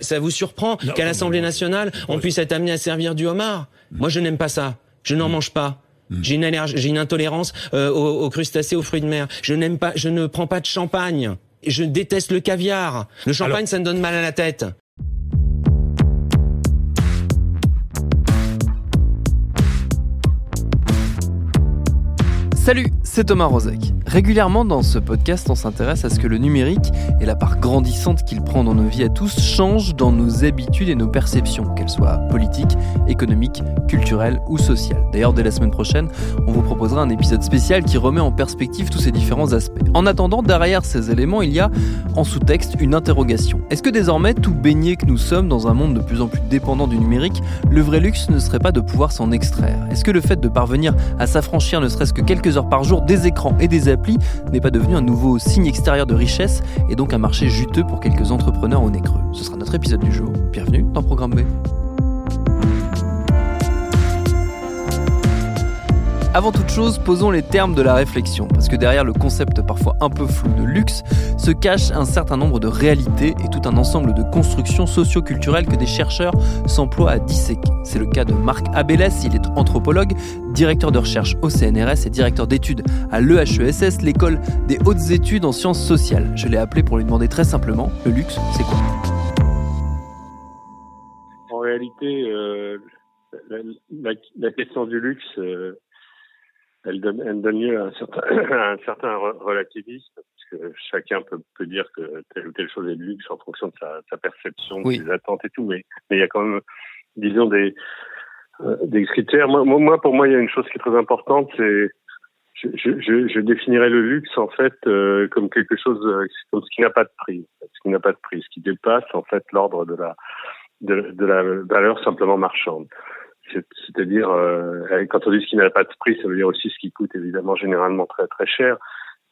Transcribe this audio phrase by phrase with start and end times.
[0.00, 4.08] Ça vous surprend qu'à l'Assemblée nationale, on puisse être amené à servir du homard Moi,
[4.10, 4.76] je n'aime pas ça.
[5.02, 5.80] Je n'en mange pas.
[6.22, 9.26] J'ai une allergie, j'ai une intolérance euh, aux, aux crustacés, aux fruits de mer.
[9.42, 11.36] Je n'aime pas, je ne prends pas de champagne.
[11.66, 13.08] Je déteste le caviar.
[13.26, 14.66] Le champagne, ça me donne mal à la tête.
[22.66, 23.94] Salut, c'est Thomas Rozek.
[24.08, 28.24] Régulièrement dans ce podcast, on s'intéresse à ce que le numérique et la part grandissante
[28.24, 31.88] qu'il prend dans nos vies à tous changent dans nos habitudes et nos perceptions, qu'elles
[31.88, 35.00] soient politiques, économiques, culturelles ou sociales.
[35.12, 36.08] D'ailleurs, dès la semaine prochaine,
[36.48, 39.84] on vous proposera un épisode spécial qui remet en perspective tous ces différents aspects.
[39.94, 41.70] En attendant, derrière ces éléments, il y a
[42.16, 43.60] en sous-texte une interrogation.
[43.70, 46.40] Est-ce que désormais, tout baigné que nous sommes dans un monde de plus en plus
[46.50, 47.40] dépendant du numérique,
[47.70, 49.86] le vrai luxe ne serait pas de pouvoir s'en extraire?
[49.92, 53.26] Est-ce que le fait de parvenir à s'affranchir ne serait-ce que quelques par jour des
[53.26, 54.18] écrans et des applis
[54.52, 58.00] n'est pas devenu un nouveau signe extérieur de richesse et donc un marché juteux pour
[58.00, 59.20] quelques entrepreneurs au nez creux.
[59.32, 60.30] Ce sera notre épisode du jour.
[60.52, 61.40] Bienvenue dans Programme B.
[66.36, 69.96] Avant toute chose, posons les termes de la réflexion, parce que derrière le concept parfois
[70.02, 71.02] un peu flou de luxe
[71.38, 75.76] se cache un certain nombre de réalités et tout un ensemble de constructions socio-culturelles que
[75.76, 76.34] des chercheurs
[76.66, 77.70] s'emploient à disséquer.
[77.84, 80.12] C'est le cas de Marc Abélès, il est anthropologue,
[80.52, 84.38] directeur de recherche au CNRS et directeur d'études à l'EHESS, l'école
[84.68, 86.32] des hautes études en sciences sociales.
[86.36, 88.76] Je l'ai appelé pour lui demander très simplement, le luxe, c'est quoi?
[91.50, 92.76] En réalité, euh,
[94.38, 95.24] la, question du luxe...
[95.38, 95.80] Euh,
[96.86, 101.40] elle donne, elle donne lieu à un certain, un certain relativisme, parce que chacun peut,
[101.56, 104.16] peut, dire que telle ou telle chose est de luxe en fonction de sa, sa
[104.16, 106.60] perception, de ses attentes et tout, mais, mais il y a quand même,
[107.16, 107.74] disons, des,
[108.60, 109.48] euh, des critères.
[109.48, 111.90] Moi, moi, pour moi, il y a une chose qui est très importante, c'est
[112.54, 116.68] je, je, je, définirais le luxe en fait euh, comme quelque chose euh, comme ce
[116.74, 119.22] qui n'a pas de prix, ce qui n'a pas de prix, ce qui dépasse en
[119.24, 120.16] fait l'ordre de la
[120.80, 122.86] de, de la valeur simplement marchande.
[123.52, 126.68] C'est-à-dire, euh, quand on dit ce qui n'a pas de prix, ça veut dire aussi
[126.70, 128.76] ce qui coûte évidemment généralement très très cher.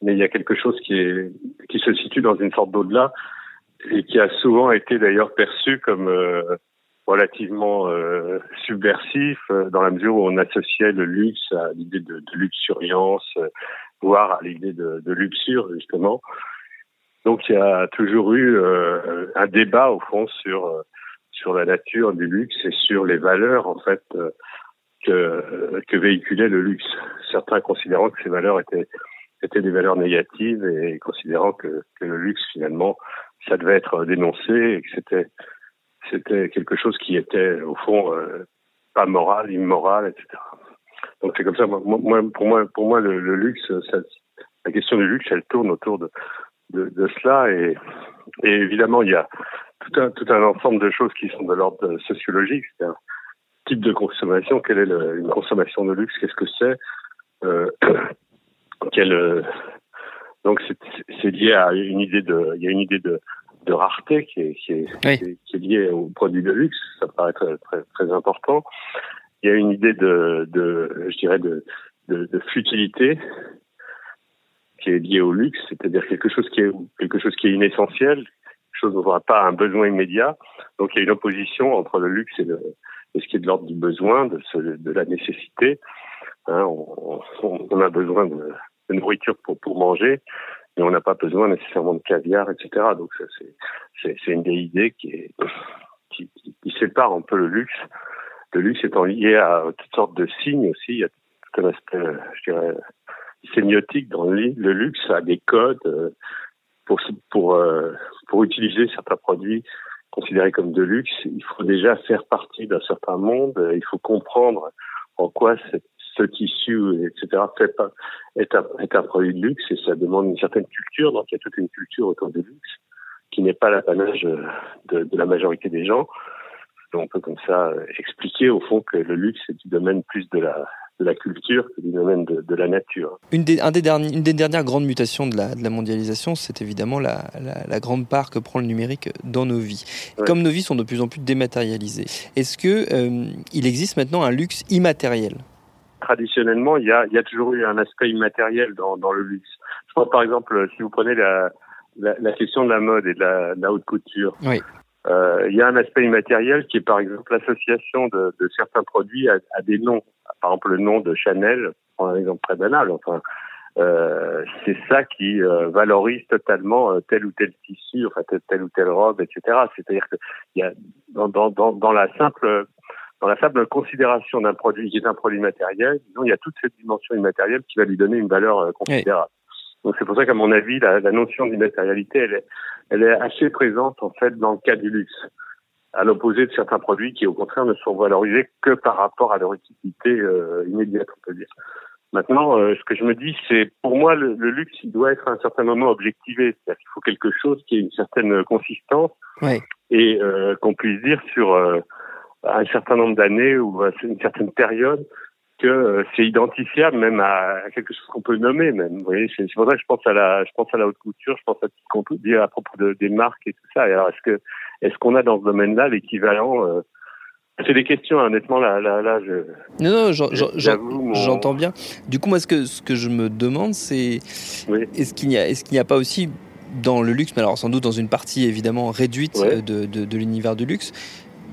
[0.01, 1.31] Mais il y a quelque chose qui est
[1.69, 3.13] qui se situe dans une sorte d'au-delà
[3.91, 6.57] et qui a souvent été d'ailleurs perçu comme euh,
[7.07, 12.19] relativement euh, subversif euh, dans la mesure où on associait le luxe à l'idée de,
[12.19, 13.37] de luxuriance,
[14.01, 16.21] voire à l'idée de, de, luxure justement.
[17.25, 18.59] Donc il y a toujours eu
[19.35, 20.83] un débat au fond sur
[21.35, 26.61] sur la nature du luxe et sur les valeurs en fait euh, que, véhiculait le
[26.61, 26.85] luxe.
[27.31, 28.87] Certains considérant que ces valeurs étaient
[29.43, 32.97] étaient des valeurs négatives et considérant que, que le luxe finalement
[33.47, 35.27] ça devait être dénoncé et que c'était
[36.09, 38.45] c'était quelque chose qui était au fond euh,
[38.93, 40.41] pas moral, immoral, etc.
[41.21, 41.65] Donc c'est comme ça.
[41.67, 43.71] Moi, pour moi, pour moi, le, luxe,
[44.65, 46.09] la question du luxe, elle tourne autour de
[46.73, 47.75] de, de cela et,
[48.43, 49.27] et évidemment il y a
[49.79, 52.65] tout un, tout un ensemble de choses qui sont de l'ordre sociologique.
[52.77, 52.95] C'est un
[53.67, 54.59] type de consommation.
[54.59, 56.13] Quelle est le, une consommation de luxe?
[56.19, 56.77] Qu'est-ce que c'est?
[57.43, 57.69] Euh,
[58.91, 59.41] quelle, euh,
[60.43, 60.61] Donc
[61.21, 63.19] c'est lié à une idée de, il y a une idée de,
[63.65, 66.77] de rareté qui est, qui est, qui, est, liée aux produits de luxe.
[66.99, 68.63] Ça paraît très, très, très important.
[69.43, 71.63] Il y a une idée de, de je dirais, de,
[72.07, 73.19] de, de futilité
[74.85, 78.23] qui est liée au luxe, c'est-à-dire quelque chose qui est quelque chose qui est inessentiel,
[78.71, 80.37] chose dont on n'a pas un besoin immédiat.
[80.77, 82.45] Donc il y a une opposition entre le luxe et,
[83.19, 85.79] ce qui est de l'ordre du besoin, de, la nécessité.
[86.47, 88.53] Hein, on, a besoin de,
[88.89, 90.21] nourriture pour, manger,
[90.77, 92.85] mais on n'a pas besoin nécessairement de caviar, etc.
[92.97, 93.09] Donc
[94.03, 95.33] c'est une des idées qui,
[96.11, 96.29] qui,
[96.79, 97.73] sépare un peu le luxe.
[98.53, 100.91] Le luxe étant lié à toutes sortes de signes aussi.
[100.91, 102.03] Il y a tout un aspect,
[102.35, 102.75] je dirais,
[103.53, 105.79] sémiotique dans le, le luxe, a des codes.
[105.85, 106.09] Euh,
[106.85, 106.99] pour
[107.31, 107.93] pour euh,
[108.27, 109.63] pour utiliser certains produits
[110.11, 113.53] considérés comme de luxe, il faut déjà faire partie d'un certain monde.
[113.75, 114.69] Il faut comprendre
[115.17, 115.55] en quoi
[116.17, 117.43] ce tissu, etc.,
[118.37, 121.11] est, un, produit de luxe et ça demande une certaine culture.
[121.11, 122.69] Donc, il y a toute une culture autour du luxe
[123.31, 126.07] qui n'est pas l'apanage de, de, la majorité des gens.
[126.93, 130.39] on peut comme ça expliquer au fond que le luxe est du domaine plus de
[130.39, 130.65] la
[130.99, 133.19] la culture que du domaine de, de la nature.
[133.31, 136.35] Une des, un des derniers, une des dernières grandes mutations de la, de la mondialisation,
[136.35, 139.83] c'est évidemment la, la, la, grande part que prend le numérique dans nos vies.
[140.17, 140.25] Ouais.
[140.25, 142.05] Comme nos vies sont de plus en plus dématérialisées,
[142.35, 145.35] est-ce que euh, il existe maintenant un luxe immatériel?
[145.99, 149.23] Traditionnellement, il y, a, il y a toujours eu un aspect immatériel dans, dans le
[149.23, 149.49] luxe.
[149.87, 151.51] Je pense par exemple, si vous prenez la,
[151.99, 154.61] la, la question de la mode et de la, de la haute couture, oui.
[155.07, 158.83] Euh, il y a un aspect immatériel qui est par exemple l'association de, de, certains
[158.83, 160.01] produits à, à, des noms.
[160.41, 162.89] Par exemple, le nom de Chanel, un exemple très banal.
[162.91, 163.21] Enfin,
[163.77, 168.69] euh, c'est ça qui euh, valorise totalement euh, tel ou tel tissu, enfin telle, ou
[168.69, 169.41] telle robe, etc.
[169.75, 170.15] C'est-à-dire que
[170.55, 170.71] y a
[171.09, 172.67] dans, dans, dans, la simple
[173.21, 176.55] dans la simple considération d'un produit qui est un produit matériel, il y a toute
[176.61, 179.31] cette dimension immatérielle qui va lui donner une valeur euh, considérable.
[179.85, 179.91] Oui.
[179.91, 182.45] Donc c'est pour ça qu'à mon avis, la, la notion d'immatérialité, elle est,
[182.89, 185.13] elle est assez présente en fait dans le cas du luxe,
[185.93, 189.37] à l'opposé de certains produits qui au contraire ne sont valorisés que par rapport à
[189.37, 191.47] leur utilité euh, immédiate, on peut dire.
[192.13, 195.11] Maintenant, euh, ce que je me dis, c'est pour moi le, le, luxe, il doit
[195.11, 198.43] être à un certain moment objectivé, c'est-à-dire qu'il faut quelque chose qui ait une certaine
[198.45, 199.11] consistance
[199.41, 199.59] ouais.
[199.89, 201.79] et euh, qu'on puisse dire sur euh,
[202.43, 205.05] un certain nombre d'années ou une certaine période
[205.57, 208.97] que euh, c'est identifiable même à, quelque chose qu'on peut nommer même.
[208.97, 210.97] Vous voyez, c'est pour ça que je pense à la, je pense à la haute
[210.97, 213.53] couture, je pense à tout ce qu'on peut dire à propos de, des marques et
[213.53, 213.87] tout ça.
[213.87, 214.41] Et alors, est-ce que,
[214.81, 216.81] est-ce qu'on a dans ce domaine-là l'équivalent euh,
[217.65, 219.45] c'est des questions, honnêtement, là, là, là, je.
[219.79, 221.57] Non, non, j'entends mon...
[221.57, 221.71] bien.
[222.09, 224.19] Du coup, moi, ce que, ce que je me demande, c'est.
[224.67, 224.83] Oui.
[224.93, 226.29] Est-ce qu'il n'y a, est-ce qu'il n'y a pas aussi
[226.83, 229.61] dans le luxe, mais alors sans doute dans une partie évidemment réduite ouais.
[229.61, 230.91] de, de, de l'univers du luxe,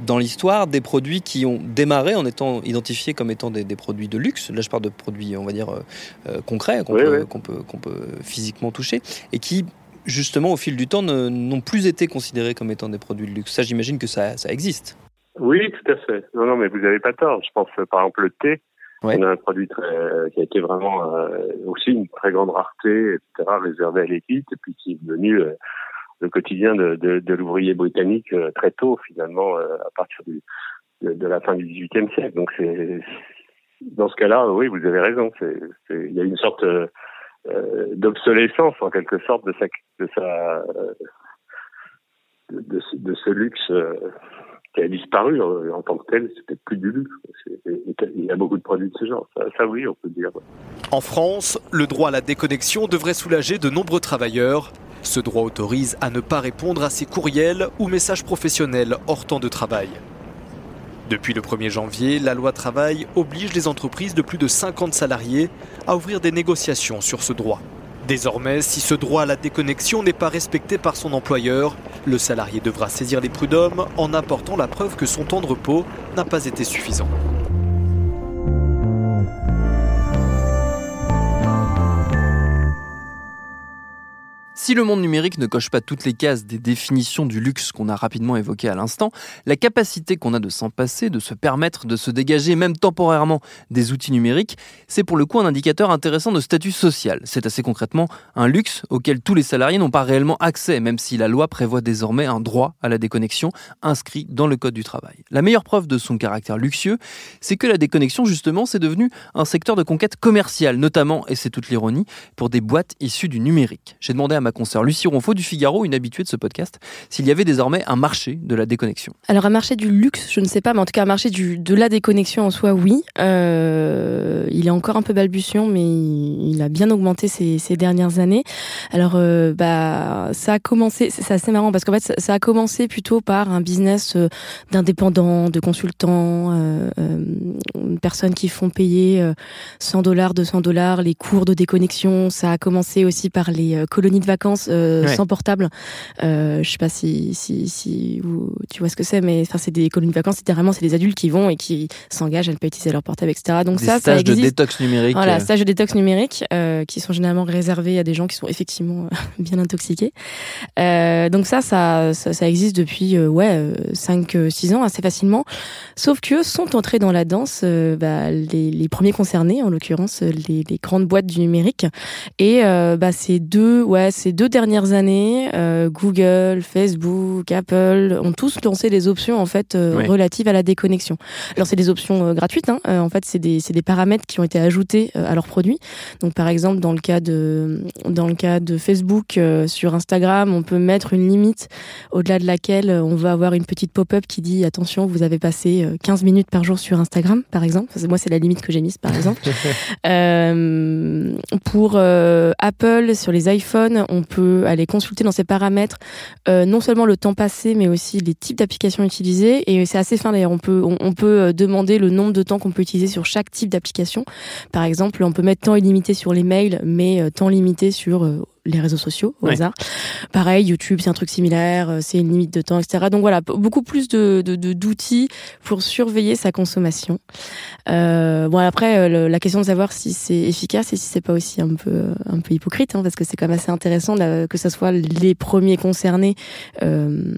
[0.05, 4.09] dans l'histoire des produits qui ont démarré en étant identifiés comme étant des, des produits
[4.09, 4.51] de luxe.
[4.51, 7.27] Là, je parle de produits, on va dire, euh, concrets, qu'on oui, peut, oui.
[7.29, 9.01] qu'on peut, qu'on peut physiquement toucher,
[9.33, 9.65] et qui,
[10.07, 13.53] justement, au fil du temps, n'ont plus été considérés comme étant des produits de luxe.
[13.53, 14.97] Ça, j'imagine que ça, ça existe.
[15.39, 16.25] Oui, tout à fait.
[16.35, 17.41] Non, non, mais vous n'avez pas tort.
[17.43, 18.63] Je pense, par exemple, le thé.
[19.03, 19.17] Ouais.
[19.19, 23.15] On a un produit très, qui a été vraiment euh, aussi une très grande rareté,
[23.15, 25.55] etc., réservé à l'élite, et puis qui est devenu euh,
[26.23, 31.57] le quotidien de, l'ouvrier britannique euh, très tôt, finalement, euh, à partir de, la fin
[31.57, 32.37] du XVIIIe siècle.
[32.37, 33.01] Donc, c'est
[33.81, 35.33] dans ce cas-là, oui, vous avez raison.
[35.91, 36.87] Il y a une sorte euh,
[37.95, 39.53] d'obsolescence, en quelque sorte, de,
[43.15, 43.73] ce luxe
[44.75, 47.11] qui a disparu en tant que tel, c'était plus du luxe.
[48.15, 49.27] Il y a beaucoup de produits de ce genre.
[49.37, 50.31] Ça, ça, oui, on peut dire.
[50.93, 54.73] En France, le droit à la déconnexion devrait soulager de nombreux travailleurs.
[55.03, 59.41] Ce droit autorise à ne pas répondre à ces courriels ou messages professionnels hors temps
[59.41, 59.89] de travail.
[61.11, 65.51] Depuis le 1er janvier, la loi travail oblige les entreprises de plus de 50 salariés
[65.87, 67.61] à ouvrir des négociations sur ce droit.
[68.07, 72.61] Désormais, si ce droit à la déconnexion n'est pas respecté par son employeur, le salarié
[72.61, 75.85] devra saisir les prud'hommes en apportant la preuve que son temps de repos
[76.17, 77.09] n'a pas été suffisant.
[84.65, 87.89] Si le monde numérique ne coche pas toutes les cases des définitions du luxe qu'on
[87.89, 89.11] a rapidement évoquées à l'instant,
[89.45, 93.41] la capacité qu'on a de s'en passer, de se permettre de se dégager même temporairement
[93.73, 94.57] des outils numériques,
[94.87, 97.21] c'est pour le coup un indicateur intéressant de statut social.
[97.25, 98.07] C'est assez concrètement
[98.37, 101.81] un luxe auquel tous les salariés n'ont pas réellement accès, même si la loi prévoit
[101.81, 103.51] désormais un droit à la déconnexion
[103.83, 105.25] inscrit dans le Code du travail.
[105.33, 106.99] La meilleure preuve de son caractère luxueux,
[107.41, 111.51] c'est que la déconnexion, justement, c'est devenu un secteur de conquête commerciale, notamment, et c'est
[111.51, 112.05] toute l'ironie,
[112.37, 113.97] pour des boîtes issues du numérique.
[113.99, 116.79] J'ai demandé à ma consoeur Lucie Ronfaux du Figaro, une habituée de ce podcast,
[117.11, 119.13] s'il y avait désormais un marché de la déconnexion.
[119.29, 121.31] Alors un marché du luxe, je ne sais pas, mais en tout cas un marché
[121.31, 123.03] de la déconnexion en soi, oui.
[123.19, 128.45] Euh, il est encore un peu balbutiant, mais il a bien augmenté ces, dernières années.
[128.91, 132.87] Alors euh, bah ça a commencé, c'est assez marrant parce qu'en fait ça, a commencé
[132.87, 134.29] plutôt par un business euh,
[134.71, 136.91] d'indépendants, de consultants, euh,
[138.03, 139.25] personnes qui font payer
[139.79, 142.31] 100 dollars, 200 dollars les cours de déconnexion.
[142.31, 145.17] Ça a commencé aussi par les colonies de vacances euh, ouais.
[145.17, 145.69] sans portable.
[146.23, 149.59] Euh, je sais pas si si si vous, tu vois ce que c'est, mais enfin
[149.59, 150.37] c'est des colonies de vacances.
[150.45, 153.03] C'est vraiment c'est des adultes qui vont et qui s'engagent à ne pas utiliser leur
[153.03, 153.61] portable, etc.
[153.65, 154.39] Donc des ça, stages ça existe.
[154.39, 155.17] de détox numérique.
[155.17, 158.47] Voilà, stages de détox numérique euh, qui sont généralement réservés à des gens qui sont
[158.47, 159.09] effectivement
[159.39, 160.13] bien intoxiqués.
[160.79, 165.45] Euh, donc ça, ça, ça, ça, existe depuis euh, ouais 5 6 ans assez facilement.
[165.97, 170.65] Sauf que sont entrés dans la danse bah, les, les, premiers concernés, en l'occurrence les,
[170.69, 171.87] les, grandes boîtes du numérique.
[172.39, 175.51] Et bah, ces deux ouais ces ces deux dernières années,
[175.89, 181.19] Google, Facebook, Apple ont tous lancé des options en fait relatives à la déconnexion.
[181.57, 182.71] Alors c'est des options gratuites.
[182.71, 182.79] Hein.
[182.87, 185.79] en fait, c'est des, des paramètres qui ont été ajoutés à leurs produits.
[186.21, 190.63] Donc par exemple, dans le cas de dans le cas de Facebook sur Instagram, on
[190.63, 191.69] peut mettre une limite
[192.11, 195.87] au-delà de laquelle on va avoir une petite pop-up qui dit attention, vous avez passé
[196.03, 197.93] 15 minutes par jour sur Instagram, par exemple.
[198.09, 199.43] Moi, c'est la limite que j'ai mise, par exemple.
[200.07, 201.35] euh,
[201.65, 205.99] pour euh, Apple, sur les iPhones, on peut aller consulter dans ses paramètres
[206.49, 209.71] euh, non seulement le temps passé, mais aussi les types d'applications utilisées.
[209.71, 210.51] Et c'est assez fin d'ailleurs.
[210.51, 213.51] On peut, on, peut euh, demander le nombre de temps qu'on peut utiliser sur chaque
[213.51, 214.25] type d'application.
[214.73, 218.29] Par exemple, on peut mettre temps illimité sur les mails, mais temps limité sur
[218.65, 219.73] les réseaux sociaux au hasard.
[220.31, 223.07] Pareil, YouTube, c'est un truc similaire, euh, c'est une limite de temps, etc.
[223.11, 225.29] Donc voilà, beaucoup plus de d'outils
[225.65, 227.19] pour surveiller sa consommation.
[227.89, 231.33] Euh, bon après, euh, la question de savoir si c'est efficace et si c'est pas
[231.33, 234.59] aussi un peu un peu hypocrite, hein, parce que c'est quand même assez intéressant que
[234.59, 236.35] ce soit les premiers concernés.
[236.83, 237.35] Euh,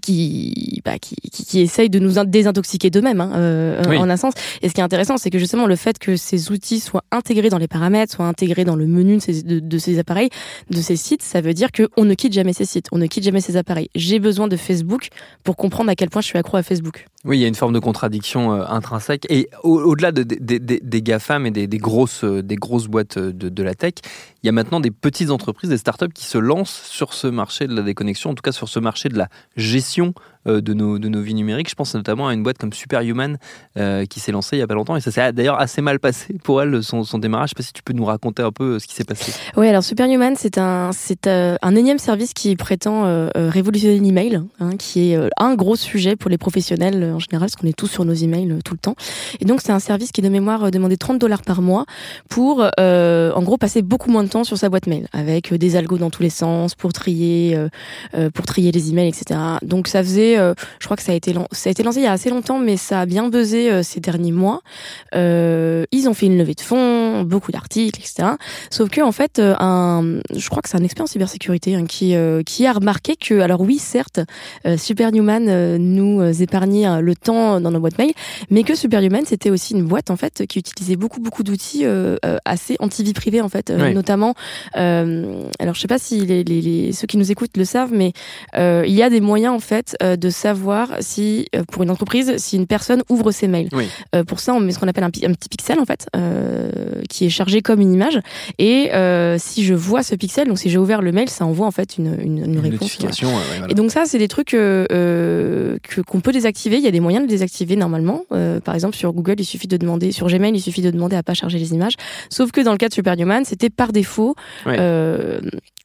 [0.00, 4.34] qui, bah, qui, qui, qui essayent de nous désintoxiquer d'eux-mêmes, hein, euh, en un sens.
[4.62, 7.48] Et ce qui est intéressant, c'est que justement le fait que ces outils soient intégrés
[7.48, 10.30] dans les paramètres, soient intégrés dans le menu de ces, de, ces appareils,
[10.70, 13.24] de ces sites, ça veut dire qu'on ne quitte jamais ces sites, on ne quitte
[13.24, 13.88] jamais ces appareils.
[13.94, 15.08] J'ai besoin de Facebook
[15.42, 17.06] pour comprendre à quel point je suis accro à Facebook.
[17.24, 19.26] Oui, il y a une forme de contradiction euh, intrinsèque.
[19.30, 23.74] Et au-delà de, des GAFAM et des, grosses, euh, des grosses boîtes de, de la
[23.74, 23.94] tech,
[24.42, 27.66] il y a maintenant des petites entreprises, des startups qui se lancent sur ce marché
[27.66, 30.12] de la déconnexion, en tout cas sur ce marché de la gestion euh,
[30.46, 31.70] de, nos, de nos vies numériques.
[31.70, 33.38] Je pense notamment à une boîte comme Superhuman
[33.78, 35.98] euh, qui s'est lancée il n'y a pas longtemps et ça s'est d'ailleurs assez mal
[35.98, 37.50] passé pour elle, son, son démarrage.
[37.50, 39.04] Je ne sais pas si tu peux nous raconter un peu euh, ce qui s'est
[39.04, 39.32] passé.
[39.56, 45.12] Oui, alors Superhuman, c'est un, c'est un énième service qui prétend révolutionner l'email, hein, qui
[45.12, 48.14] est un gros sujet pour les professionnels en général, parce qu'on est tous sur nos
[48.14, 48.96] emails tout le temps.
[49.40, 51.84] Et donc, c'est un service qui, de mémoire, demandait 30 dollars par mois
[52.28, 55.98] pour, en gros, passer beaucoup moins de temps sur sa boîte mail, avec des algos
[55.98, 57.58] dans tous les sens, pour trier,
[58.34, 59.40] pour trier les emails, etc.
[59.62, 62.04] Donc, ça faisait euh, je crois que ça a été ça a été lancé il
[62.04, 64.60] y a assez longtemps, mais ça a bien buzzé euh, ces derniers mois.
[65.14, 68.30] Euh, ils ont fait une levée de fonds, beaucoup d'articles, etc.
[68.70, 72.14] Sauf que en fait, un, je crois que c'est un expert en cybersécurité hein, qui
[72.46, 74.20] qui a remarqué que, alors oui, certes,
[74.76, 78.12] Superhuman nous épargnait le temps dans nos boîtes mail,
[78.50, 81.84] mais que Superhuman c'était aussi une boîte en fait qui utilisait beaucoup beaucoup d'outils
[82.44, 84.34] assez anti-vie privée en fait, notamment.
[84.74, 88.12] alors je sais pas si les, les, les, ceux qui nous écoutent le savent, mais
[88.56, 92.56] il y a des moyens en fait de savoir si, euh, pour une entreprise, si
[92.56, 93.68] une personne ouvre ses mails.
[94.14, 96.70] Euh, pour ça, on met ce qu'on appelle un, petit pixel, en fait, euh,
[97.08, 98.18] qui est chargé comme une image.
[98.58, 98.90] Et
[99.38, 101.98] si je vois ce pixel, donc si j'ai ouvert le mail, ça envoie en fait
[101.98, 102.98] une, une, réponse.
[103.68, 106.76] Et donc ça, c'est des trucs que qu'on peut désactiver.
[106.76, 108.24] Il y a des moyens de désactiver normalement.
[108.64, 111.22] par exemple, sur Google, il suffit de demander, sur Gmail, il suffit de demander à
[111.22, 111.94] pas charger les images.
[112.30, 114.34] Sauf que dans le cas de Superhuman, c'était par défaut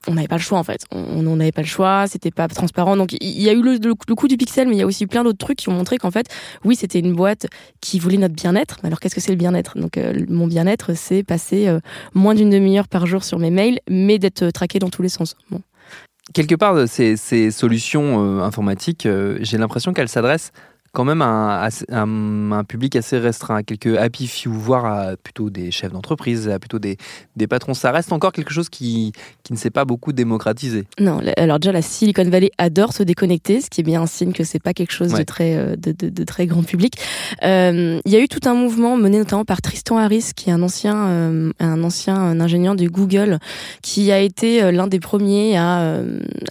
[0.08, 0.86] on n'avait pas le choix en fait.
[0.92, 2.96] On n'avait pas le choix, c'était pas transparent.
[2.96, 5.24] Donc il y a eu le, coup du pixel, mais il y a aussi plein
[5.24, 6.28] d'autres trucs qui ont montré qu'en fait,
[6.64, 7.48] oui, c'était une boîte
[7.82, 8.78] qui voulait notre bien-être.
[8.84, 9.78] Alors qu'est-ce que c'est le bien-être?
[9.78, 11.80] Donc euh, mon bien-être, c'est passer euh,
[12.14, 15.10] moins d'une demi-heure par jour sur mes mails, mais d'être euh, traqué dans tous les
[15.10, 15.36] sens.
[15.52, 15.62] Bon.
[16.34, 19.08] Quelque part, ces solutions informatiques,
[19.40, 20.52] j'ai l'impression qu'elles s'adressent
[20.92, 25.72] quand même un, un, public assez restreint, à quelques happy few, voire à plutôt des
[25.72, 26.98] chefs d'entreprise, à plutôt des,
[27.36, 27.74] des, patrons.
[27.74, 30.86] Ça reste encore quelque chose qui, qui ne s'est pas beaucoup démocratisé.
[31.00, 34.32] Non, alors déjà la Silicon Valley adore se déconnecter, ce qui est bien un signe
[34.32, 36.96] que c'est pas quelque chose de très euh, de, de, de, très grand public.
[37.44, 40.54] Euh, il y a eu tout un mouvement mené notamment par Tristan Harris, qui est
[40.54, 43.40] un ancien euh, un ancien ingénieur de Google,
[43.82, 46.02] qui a été l'un des premiers à,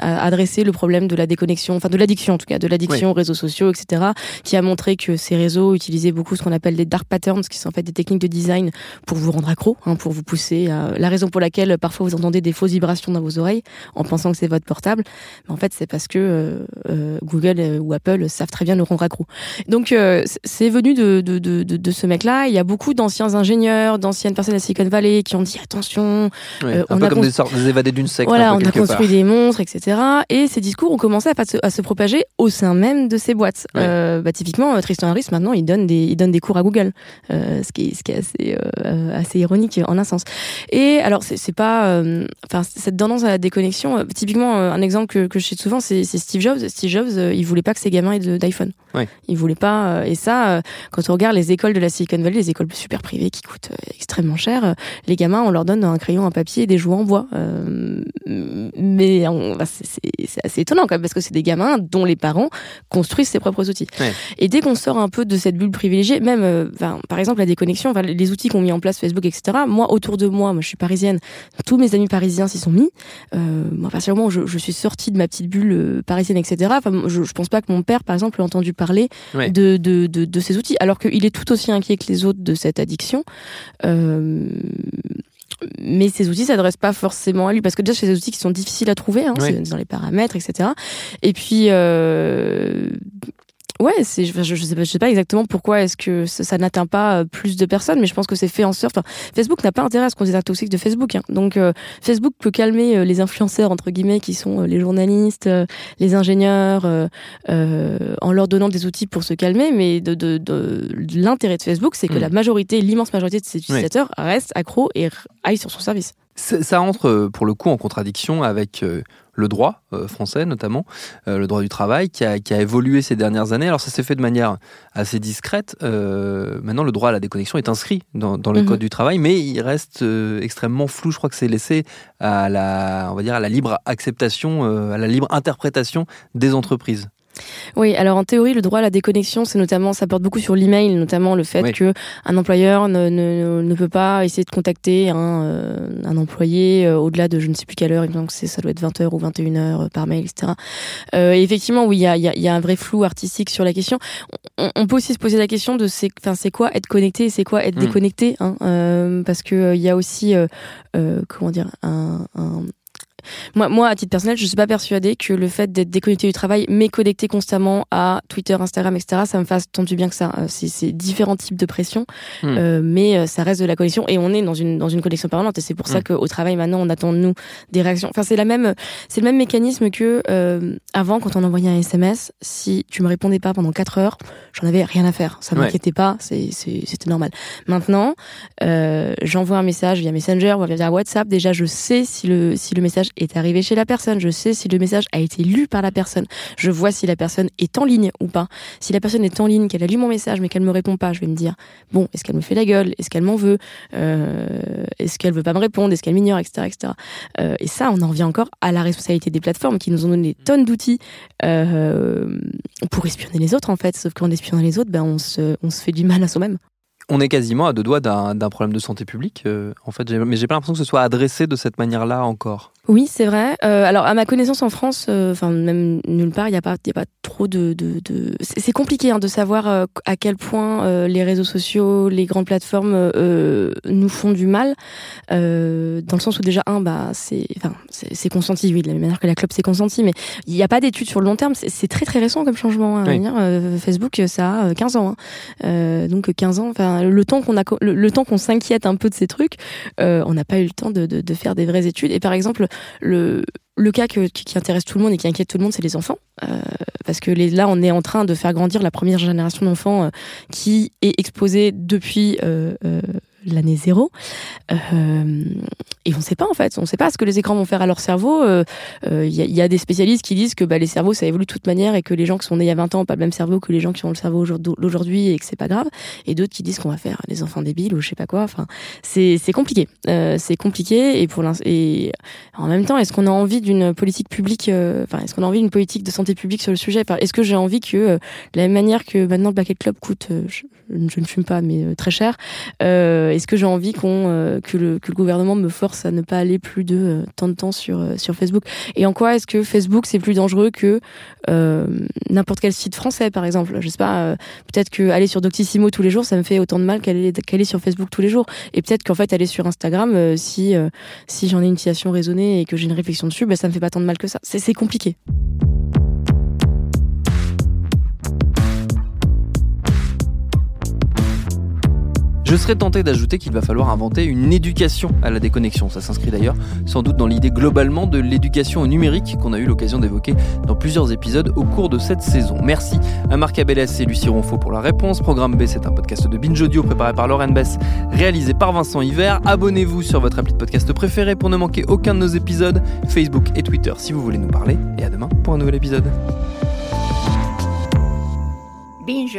[0.00, 3.10] à, adresser le problème de la déconnexion, enfin de l'addiction en tout cas, de l'addiction
[3.10, 4.12] aux réseaux sociaux, etc
[4.44, 7.58] qui a montré que ces réseaux utilisaient beaucoup ce qu'on appelle des dark patterns, qui
[7.58, 8.70] sont en fait des techniques de design
[9.06, 10.70] pour vous rendre accro, hein, pour vous pousser.
[10.70, 10.92] À...
[10.98, 13.62] La raison pour laquelle parfois vous entendez des fausses vibrations dans vos oreilles
[13.94, 15.02] en pensant que c'est votre portable,
[15.46, 18.76] mais en fait c'est parce que euh, euh Google euh, ou Apple savent très bien
[18.76, 19.26] nous rendre accro.
[19.66, 22.46] Donc euh, c'est venu de, de, de, de, ce mec-là.
[22.46, 26.30] Il y a beaucoup d'anciens ingénieurs, d'anciennes personnes à Silicon Valley qui ont dit attention,
[26.62, 28.28] un on peu a comme sortes, des évadés d'une secte.
[28.28, 29.96] Voilà, on a construit des monstres, etc.
[30.28, 31.30] Et ces discours ont commencé
[31.62, 33.66] à se propager au sein même de ces boîtes.
[34.22, 36.92] Bah, typiquement, euh, Tristan Harris, maintenant, il donne des, il donne des cours à Google,
[37.30, 40.22] euh, ce, qui est, ce qui est assez, euh, assez ironique en un sens.
[40.70, 42.02] Et alors, c'est pas,
[42.46, 46.04] enfin, cette tendance à la déconnexion, typiquement, un exemple que, que je cite souvent, c'est
[46.04, 46.58] Steve Jobs.
[46.68, 48.72] Steve Jobs, il voulait pas que ses gamins aient d'iPhone.
[48.94, 49.08] Ouais.
[49.28, 52.50] Il voulait pas, et ça, quand on regarde les écoles de la Silicon Valley, les
[52.50, 54.74] écoles super privées qui coûtent extrêmement cher,
[55.06, 57.26] les gamins, on leur donne un crayon, un papier et des jouets en bois.
[58.26, 59.24] mais
[59.58, 62.50] bah, c'est assez étonnant quand même, parce que c'est des gamins dont les parents
[62.88, 63.86] construisent ses propres outils.
[64.38, 66.66] Et dès qu'on sort un peu de cette bulle privilégiée, même, euh,
[67.08, 69.58] par exemple, la déconnexion, les outils qu'ont mis en place Facebook, etc.
[69.66, 71.18] Moi, autour de moi, moi, je suis parisienne,
[71.66, 72.90] tous mes amis parisiens s'y sont mis.
[73.34, 76.02] Euh, moi, à partir du moment où je, suis sortie de ma petite bulle euh,
[76.04, 76.72] parisienne, etc.
[76.76, 80.06] Enfin, je, je pense pas que mon père, par exemple, ait entendu parler de, de,
[80.06, 82.78] de, de, ces outils, alors qu'il est tout aussi inquiet que les autres de cette
[82.78, 83.24] addiction.
[83.84, 84.48] Euh,
[85.80, 88.38] mais ces outils s'adressent pas forcément à lui parce que déjà c'est des outils qui
[88.38, 89.34] sont difficiles à trouver hein,
[89.68, 90.70] dans les paramètres etc
[91.22, 92.90] et puis euh,
[93.80, 96.86] Ouais, c'est, je, je, sais pas, je sais pas exactement pourquoi est-ce que ça, n'atteint
[96.86, 98.98] pas euh, plus de personnes, mais je pense que c'est fait en sorte.
[98.98, 101.14] Enfin, Facebook n'a pas intérêt à ce qu'on dise toxique de Facebook.
[101.14, 101.22] Hein.
[101.28, 105.48] Donc, euh, Facebook peut calmer euh, les influenceurs entre guillemets qui sont les journalistes,
[106.00, 106.84] les ingénieurs,
[107.48, 109.70] en leur donnant des outils pour se calmer.
[109.72, 112.20] Mais de, de, de, l'intérêt de Facebook, c'est que mm.
[112.20, 115.08] la majorité, l'immense majorité de ses utilisateurs restent accros et
[115.44, 116.14] aillent sur son service.
[116.34, 118.84] Ça entre pour le coup en contradiction avec
[119.38, 120.84] le droit euh, français notamment,
[121.28, 123.68] euh, le droit du travail, qui a, évolué ces dernières années.
[123.68, 124.58] Alors ça s'est fait de manière
[124.92, 125.76] assez discrète.
[125.82, 128.66] Euh, maintenant, le droit à la déconnexion est inscrit dans, le mhm.
[128.66, 130.04] code du travail, mais il reste
[130.42, 131.12] extrêmement flou.
[131.12, 131.84] Je crois que c'est laissé
[132.18, 137.08] à la, on va dire, à la libre acceptation, à la libre interprétation des entreprises.
[137.76, 140.54] Oui, alors en théorie, le droit à la déconnexion, c'est notamment, ça porte beaucoup sur
[140.54, 141.92] l'email, notamment le fait que
[142.24, 146.96] un employeur ne, ne, ne, peut pas essayer de contacter un, euh, un employé euh,
[146.98, 149.56] au-delà de je ne sais plus quelle heure, donc ça doit être 20h ou 21h
[149.56, 150.52] euh, par mail, etc.
[151.12, 153.64] et effectivement, oui, il y a, y, a, y a, un vrai flou artistique sur
[153.64, 153.98] la question.
[154.58, 157.30] On, peut aussi se poser la question de c'est, enfin, c'est quoi être connecté et
[157.30, 157.80] c'est quoi être hmm.
[157.80, 160.34] déconnecté, hein, parce que il y a aussi,
[161.28, 162.62] comment dire, un, un
[163.54, 166.32] moi, moi, à titre personnel, je suis pas persuadée que le fait d'être déconnecté du
[166.32, 170.14] travail, mais connecté constamment à Twitter, Instagram, etc., ça me fasse tant du bien que
[170.14, 170.32] ça.
[170.38, 172.06] Euh, c'est différents types de pression,
[172.42, 172.46] hmm.
[172.46, 175.02] euh, mais euh, ça reste de la connexion et on est dans une dans une
[175.02, 176.04] connexion permanente et c'est pour ça hmm.
[176.04, 177.34] qu'au travail maintenant on attend de nous
[177.72, 178.08] des réactions.
[178.10, 178.74] Enfin, c'est la même,
[179.08, 183.08] c'est le même mécanisme que euh, avant quand on envoyait un SMS, si tu me
[183.08, 184.18] répondais pas pendant 4 heures,
[184.52, 187.30] j'en avais rien à faire, ça m'inquiétait pas, c'était normal.
[187.66, 188.14] Maintenant,
[188.62, 192.74] euh, j'envoie un message via Messenger ou via WhatsApp, déjà je sais si le si
[192.74, 194.20] le message est arrivé chez la personne.
[194.20, 196.26] Je sais si le message a été lu par la personne.
[196.56, 198.48] Je vois si la personne est en ligne ou pas.
[198.80, 200.96] Si la personne est en ligne, qu'elle a lu mon message mais qu'elle me répond
[200.96, 201.54] pas, je vais me dire
[201.92, 202.94] bon, est-ce qu'elle me fait la gueule?
[202.98, 203.58] Est-ce qu'elle m'en veut?
[203.94, 205.92] Euh, Est-ce qu'elle veut pas me répondre?
[205.92, 206.92] Est-ce qu'elle m'ignore, etc., etc.
[207.40, 210.10] Euh, et ça, on en revient encore à la responsabilité des plateformes qui nous ont
[210.10, 210.98] donné des tonnes d'outils
[211.44, 212.38] euh,
[212.90, 213.96] pour espionner les autres en fait.
[213.96, 216.58] Sauf qu'en espionnant les autres, ben on se, on se fait du mal à soi-même
[217.10, 219.44] on est quasiment à deux doigts d'un problème de santé publique,
[219.86, 220.10] en fait.
[220.10, 222.74] Mais j'ai pas l'impression que ce soit adressé de cette manière-là encore.
[222.88, 223.54] Oui, c'est vrai.
[223.64, 226.62] Euh, alors, à ma connaissance en France, euh, enfin même nulle part, il n'y a
[226.62, 227.74] pas, y a pas trop de.
[227.74, 228.34] de, de...
[228.40, 232.46] C'est compliqué hein, de savoir euh, à quel point euh, les réseaux sociaux, les grandes
[232.46, 233.12] plateformes
[233.84, 234.74] nous font du mal,
[235.30, 239.02] dans le sens où déjà un, bah c'est, enfin c'est consenti, oui, de la même
[239.02, 240.12] manière que la club c'est consenti, mais
[240.46, 241.52] il n'y a pas d'études sur le long terme.
[241.54, 242.98] C'est très très récent comme changement.
[242.98, 245.14] Hein, Facebook, ça a 15 ans,
[245.62, 246.06] hein.
[246.08, 246.70] donc 15 ans.
[246.70, 249.56] Enfin, le temps qu'on a, le, temps qu'on s'inquiète un peu de ces trucs,
[249.98, 252.12] on n'a pas eu le temps de, de, de faire des vraies études.
[252.12, 252.66] Et par exemple
[253.00, 253.44] le,
[253.92, 254.20] cas qui,
[254.54, 256.18] intéresse tout le monde et qui inquiète tout le monde, c'est les enfants.
[256.44, 256.60] Euh,
[257.04, 260.10] parce que là, on est en train de faire grandir la première génération d'enfants euh,
[260.52, 262.74] qui est exposée depuis euh,
[263.46, 264.10] l'année zéro.
[264.72, 265.44] Euh,
[266.04, 267.54] et on ne sait pas en fait, on ne sait pas ce que les écrans
[267.54, 268.42] vont faire à leur cerveau.
[268.42, 268.64] Il euh,
[269.06, 271.52] euh, y, y, a des spécialistes qui disent que bah, les cerveaux ça évolue de
[271.52, 273.04] toute manière et que les gens qui sont nés il y a 20 ans n'ont
[273.04, 274.44] pas le même cerveau que les gens qui ont le cerveau
[274.82, 275.86] aujourd'hui et que c'est pas grave.
[276.26, 278.42] Et d'autres qui disent qu'on va faire les enfants débiles ou je sais pas quoi.
[278.42, 278.66] Enfin,
[279.02, 279.88] c'est compliqué.
[280.06, 282.12] c'est compliqué et pour et
[282.56, 284.70] en même temps, est-ce qu'on a envie d'une politique publique
[285.02, 287.04] Enfin, est-ce qu'on a envie d'une politique de santé publique sur le sujet?
[287.20, 288.18] Est-ce que j'ai envie que de
[288.54, 291.94] la même manière que maintenant le Bucket Club coûte, je, je, ne fume pas, mais
[291.96, 292.36] très cher.
[292.82, 296.10] Euh, est-ce que j'ai envie qu'on euh, que, le, que le gouvernement me force à
[296.10, 298.64] ne pas aller plus de euh, de temps sur sur Facebook?
[298.96, 301.00] Et en quoi est-ce que Facebook c'est plus dangereux que
[302.30, 303.78] n'importe quel site français, par exemple?
[303.80, 304.36] Je sais pas.
[304.72, 307.32] peut-être que aller sur Doctissimo tous les jours, ça me fait autant de mal qu'aller
[307.32, 308.46] qu'aller sur Facebook tous les jours.
[308.74, 310.74] Et peut-être qu'en fait aller sur Instagram, si
[311.26, 313.72] si j'en ai une utilisation raisonnée et que j'ai une réflexion dessus, ben ça me
[313.72, 314.38] fait pas tant de mal que ça.
[314.42, 315.16] C'est compliqué.
[322.48, 325.90] Je serais tenté d'ajouter qu'il va falloir inventer une éducation à la déconnexion.
[325.90, 326.54] Ça s'inscrit d'ailleurs
[326.86, 330.32] sans doute dans l'idée globalement de l'éducation au numérique qu'on a eu l'occasion d'évoquer
[330.66, 332.56] dans plusieurs épisodes au cours de cette saison.
[332.64, 332.98] Merci
[333.30, 335.20] à Marc Abélès et Lucie Ronfaux pour la réponse.
[335.20, 337.78] Programme B, c'est un podcast de Binge Audio préparé par Lauren Bess,
[338.12, 339.40] réalisé par Vincent Hiver.
[339.44, 343.48] Abonnez-vous sur votre appli de podcast préféré pour ne manquer aucun de nos épisodes, Facebook
[343.56, 344.78] et Twitter si vous voulez nous parler.
[344.96, 346.10] Et à demain pour un nouvel épisode.
[349.06, 349.38] Binge.